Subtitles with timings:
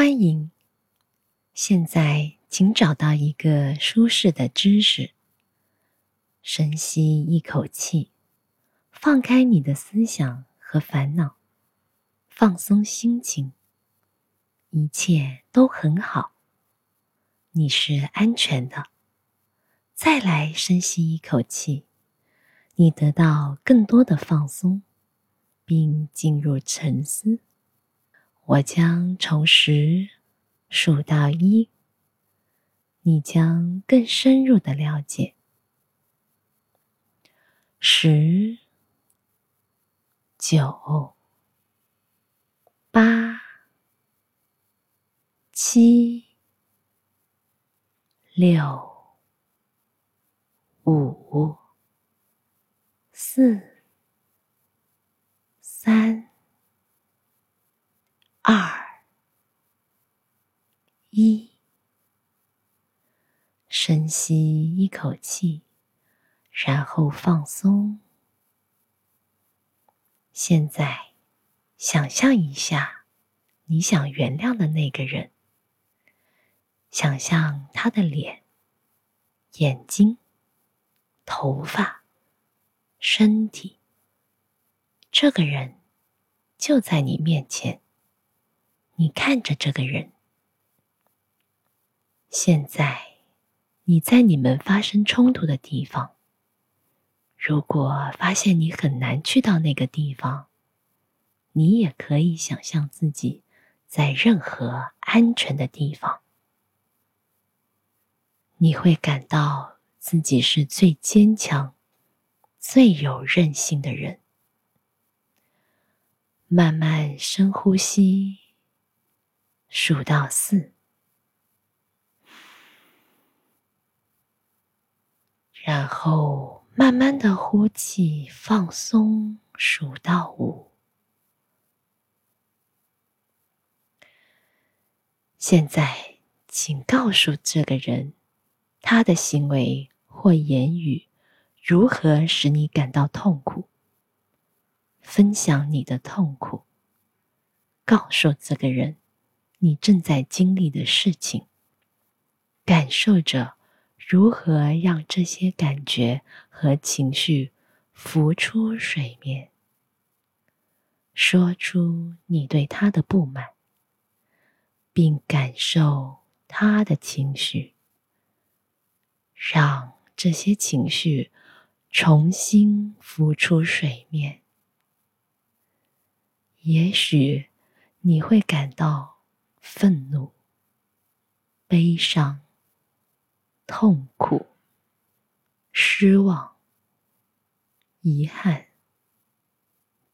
[0.00, 0.50] 欢迎。
[1.52, 5.10] 现在，请找到一个舒适的姿势，
[6.40, 8.10] 深吸一口气，
[8.90, 11.36] 放开你的思想和烦恼，
[12.30, 13.52] 放松心情，
[14.70, 16.32] 一切都很好，
[17.50, 18.86] 你是安全的。
[19.94, 21.84] 再来深吸一口气，
[22.76, 24.80] 你得到更多的放松，
[25.66, 27.40] 并进入沉思。
[28.46, 30.08] 我将从十
[30.68, 31.70] 数到一，
[33.02, 35.36] 你将更深入的了解。
[37.78, 38.58] 十、
[40.36, 41.14] 九、
[42.90, 43.40] 八、
[45.52, 46.26] 七、
[48.34, 49.16] 六、
[50.82, 51.56] 五、
[53.12, 53.60] 四、
[55.60, 56.26] 三。
[58.42, 59.02] 二
[61.10, 61.50] 一，
[63.90, 65.62] 深吸一口气，
[66.52, 67.98] 然后放松。
[70.32, 71.08] 现在，
[71.76, 73.06] 想象一下
[73.64, 75.32] 你想原谅的那个人，
[76.92, 78.44] 想象他的脸、
[79.54, 80.18] 眼睛、
[81.26, 82.04] 头发、
[83.00, 83.80] 身体，
[85.10, 85.80] 这个人
[86.56, 87.80] 就在你面前。
[88.94, 90.12] 你看着这个人，
[92.28, 93.09] 现在
[93.90, 96.14] 你在你们发生冲突的地方。
[97.36, 100.46] 如果发现你很难去到那个地方，
[101.50, 103.42] 你也可以想象自己
[103.88, 106.20] 在任何安全的地方。
[108.58, 111.74] 你会感到自己是最坚强、
[112.60, 114.20] 最有韧性的人。
[116.46, 118.38] 慢慢深呼吸。
[119.68, 120.74] 数到四，
[125.62, 129.38] 然后慢慢的呼气，放松。
[129.62, 130.70] 数到五，
[135.36, 136.16] 现在
[136.48, 138.14] 请告诉这个人，
[138.80, 141.08] 他的行为或言语
[141.62, 143.68] 如何使你感到痛苦。
[145.02, 146.62] 分享你的痛苦，
[147.84, 148.96] 告诉这个人。
[149.58, 151.48] 你正在经历的事情，
[152.64, 153.56] 感受着
[154.08, 157.52] 如何让这些感觉和情绪
[157.92, 159.50] 浮出水面。
[161.14, 163.50] 说出你对他的不满，
[164.92, 166.18] 并感受
[166.48, 167.74] 他的情绪，
[169.34, 171.30] 让这些情绪
[171.90, 174.40] 重新浮出水面。
[176.62, 177.50] 也许
[178.00, 179.18] 你会感到。
[179.62, 180.32] 愤怒、
[181.68, 182.40] 悲伤、
[183.72, 184.48] 痛苦、
[185.70, 186.56] 失望、
[188.00, 188.66] 遗憾、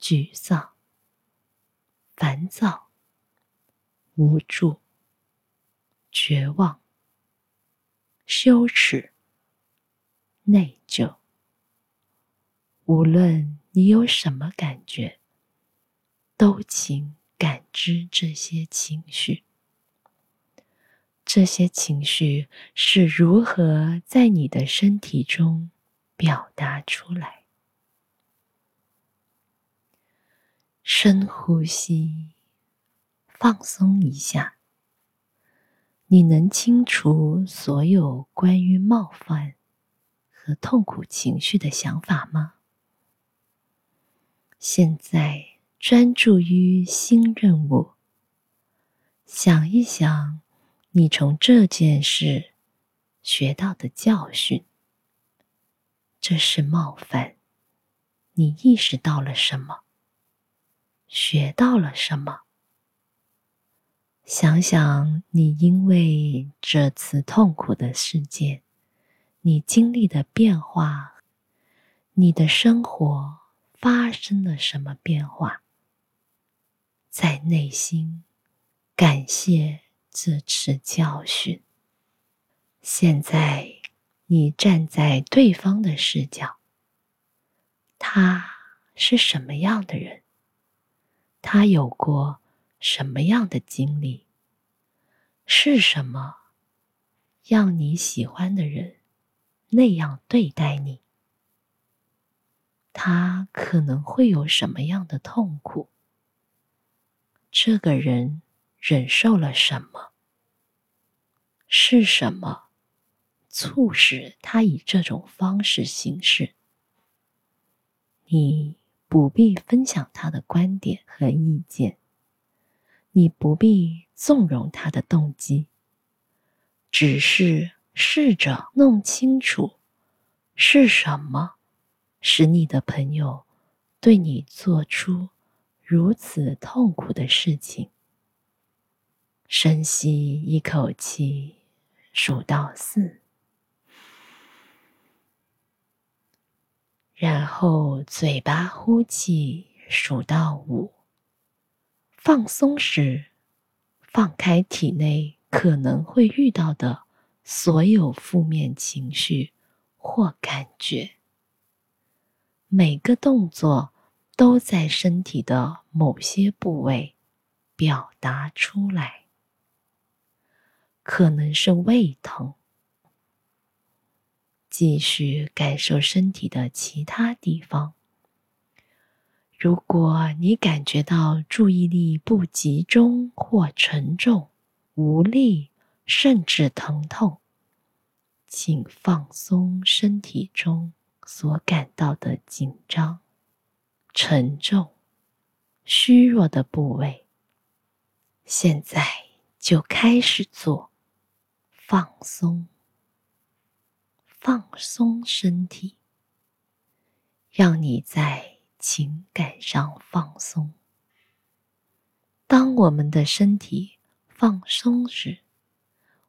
[0.00, 0.72] 沮丧、
[2.16, 2.88] 烦躁、
[4.14, 4.80] 无助、
[6.10, 6.80] 绝望、
[8.24, 9.12] 羞耻、
[10.44, 11.16] 内疚。
[12.86, 15.20] 无论你有什么感觉，
[16.38, 17.14] 都请。
[17.38, 19.42] 感知这些情绪，
[21.24, 25.70] 这些情绪是如何在你的身体中
[26.16, 27.44] 表达出来？
[30.82, 32.32] 深呼吸，
[33.26, 34.56] 放松一下。
[36.06, 39.54] 你能清除所有关于冒犯
[40.30, 42.54] 和痛苦情绪的想法吗？
[44.58, 45.48] 现在。
[45.84, 47.94] 专注于新任务，
[49.26, 50.40] 想一想
[50.94, 52.52] 你从这件事
[53.22, 54.66] 学到的教训。
[56.20, 57.36] 这是冒犯，
[58.34, 59.80] 你意识到了什么？
[61.08, 62.42] 学到了什么？
[64.24, 68.62] 想想你因为这次痛苦的事件，
[69.40, 71.22] 你经历的变化，
[72.12, 73.38] 你的生活
[73.72, 75.62] 发生了什么变化？
[77.08, 78.24] 在内心
[78.94, 79.81] 感谢
[80.12, 81.62] 这次教训。
[82.82, 83.76] 现在
[84.26, 86.58] 你站在对方的视角，
[87.98, 88.56] 他
[88.94, 90.22] 是什么样的人？
[91.40, 92.40] 他有过
[92.78, 94.26] 什么样的经历？
[95.46, 96.36] 是什么
[97.42, 98.96] 让你喜欢的人
[99.70, 101.00] 那样对待你？
[102.92, 105.88] 他可能会有什么样的痛苦？
[107.50, 108.42] 这个人
[108.82, 110.10] 忍受了什么？
[111.68, 112.64] 是什么
[113.48, 116.52] 促使他以这种方式行事？
[118.24, 118.74] 你
[119.06, 121.96] 不必分享他的观点和意见，
[123.12, 125.68] 你不必纵容他的动机，
[126.90, 129.78] 只是试着弄清楚
[130.56, 131.54] 是什么
[132.20, 133.44] 使你的朋友
[134.00, 135.28] 对你做出
[135.80, 137.88] 如此痛苦的事情。
[139.54, 141.56] 深吸一口气，
[142.14, 143.20] 数到四，
[147.14, 150.94] 然后嘴巴呼气，数到五。
[152.12, 153.26] 放松时，
[154.00, 157.02] 放开体内可能会遇到的
[157.44, 159.52] 所有负面情绪
[159.98, 161.16] 或感觉。
[162.68, 163.92] 每个动作
[164.34, 167.14] 都在身体的某些部位
[167.76, 169.21] 表达出来。
[171.02, 172.54] 可能是胃疼，
[174.70, 177.94] 继续感受身体的其他地方。
[179.58, 184.48] 如果你感觉到注意力不集中或沉重、
[184.94, 185.70] 无力，
[186.06, 187.38] 甚至疼痛，
[188.46, 190.92] 请放松身体中
[191.26, 193.18] 所感到的紧张、
[194.14, 194.92] 沉重、
[195.84, 197.26] 虚弱的部位。
[198.44, 199.04] 现在
[199.58, 200.91] 就开始做。
[201.92, 202.68] 放松，
[204.24, 205.98] 放松身体，
[207.50, 210.72] 让你在情感上放松。
[212.46, 215.40] 当我们的身体放松时，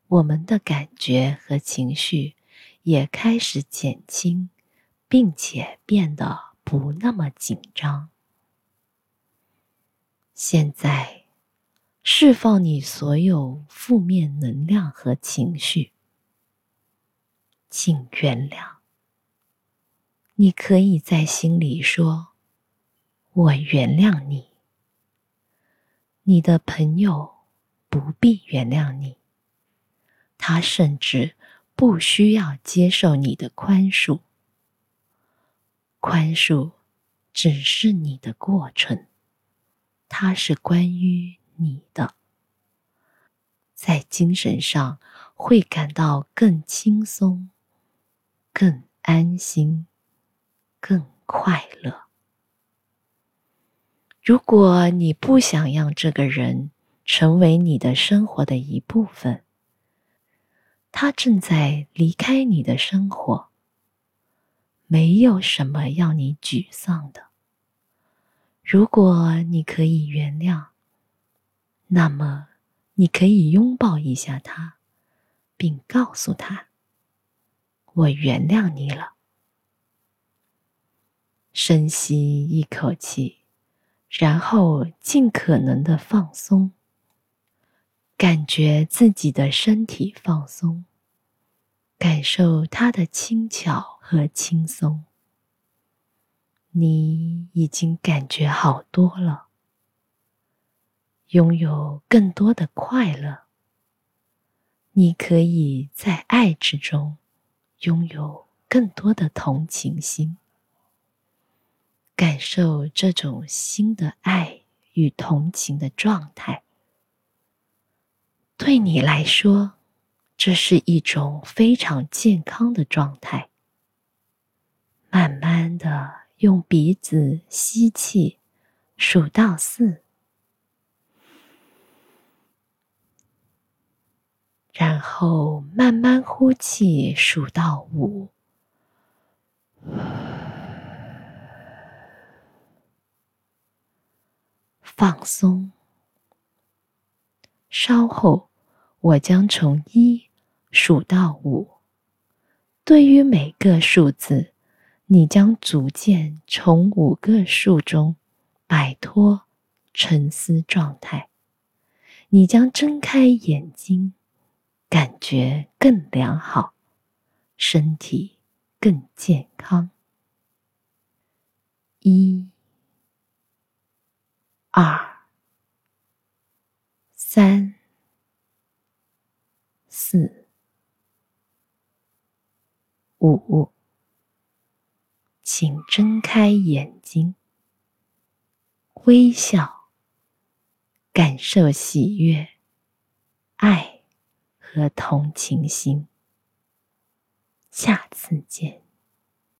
[0.07, 2.36] 我们的感觉和情绪
[2.81, 4.50] 也开始减轻，
[5.07, 8.09] 并且变得不那么紧张。
[10.33, 11.22] 现在。
[12.05, 15.94] 释放你所有负面能量和情绪，
[17.69, 18.73] 请原谅。
[20.35, 22.33] 你可以在心里说
[23.31, 24.50] ：“我原谅你。”
[26.23, 27.35] 你的朋友
[27.88, 29.15] 不必原谅你，
[30.38, 31.38] 他甚至
[31.73, 34.19] 不需要接受你的宽恕。
[36.01, 36.73] 宽恕
[37.31, 39.07] 只是你的过程，
[40.09, 41.38] 它是关于。
[41.55, 42.15] 你的，
[43.73, 45.00] 在精神上
[45.33, 47.50] 会感到更轻松、
[48.51, 49.88] 更安心、
[50.79, 52.03] 更快乐。
[54.21, 56.71] 如果你不想让这个人
[57.05, 59.44] 成为你的生活的一部分，
[60.91, 63.49] 他正在离开你的生活，
[64.88, 67.27] 没有什么要你沮丧的。
[68.63, 70.72] 如果你可以原谅。
[71.95, 72.48] 那么，
[72.95, 74.78] 你可以拥抱一下他，
[75.56, 76.69] 并告诉他
[77.94, 79.13] ：“我原谅你了。”
[81.54, 83.42] 深吸一口气，
[84.10, 86.72] 然后尽可能的放松，
[88.18, 90.86] 感觉自己的身体放松，
[92.00, 95.04] 感受它的轻巧和轻松。
[96.72, 99.43] 你已经感觉好多了。
[101.33, 103.45] 拥有更多的快乐，
[104.92, 107.18] 你可以在爱之中
[107.80, 110.37] 拥有更多的同情心，
[112.16, 114.61] 感受这种新的爱
[114.94, 116.61] 与同情的状态。
[118.56, 119.73] 对你来说，
[120.37, 123.49] 这是一种非常健康的状态。
[125.09, 128.37] 慢慢的用鼻子吸气，
[128.95, 130.03] 数到四。
[134.73, 138.30] 然后慢慢呼气，数到五，
[144.81, 145.71] 放松。
[147.69, 148.49] 稍后，
[148.99, 150.25] 我将从一
[150.71, 151.69] 数到五。
[152.83, 154.53] 对于每个数字，
[155.06, 158.15] 你将逐渐从五个数中
[158.65, 159.44] 摆脱
[159.94, 161.30] 沉思状态。
[162.30, 164.15] 你将睁开眼睛。
[164.94, 166.76] 感觉更良好，
[167.57, 168.38] 身体
[168.80, 169.90] 更健康。
[172.02, 172.47] 一、
[174.69, 175.26] 二、
[177.16, 177.73] 三、
[179.88, 180.45] 四、
[183.18, 183.71] 五，
[185.42, 187.33] 请睁开眼睛，
[189.06, 189.90] 微笑，
[191.12, 192.47] 感受喜悦、
[193.56, 193.93] 爱
[194.73, 196.07] 和同情心。
[197.69, 198.82] 下次见。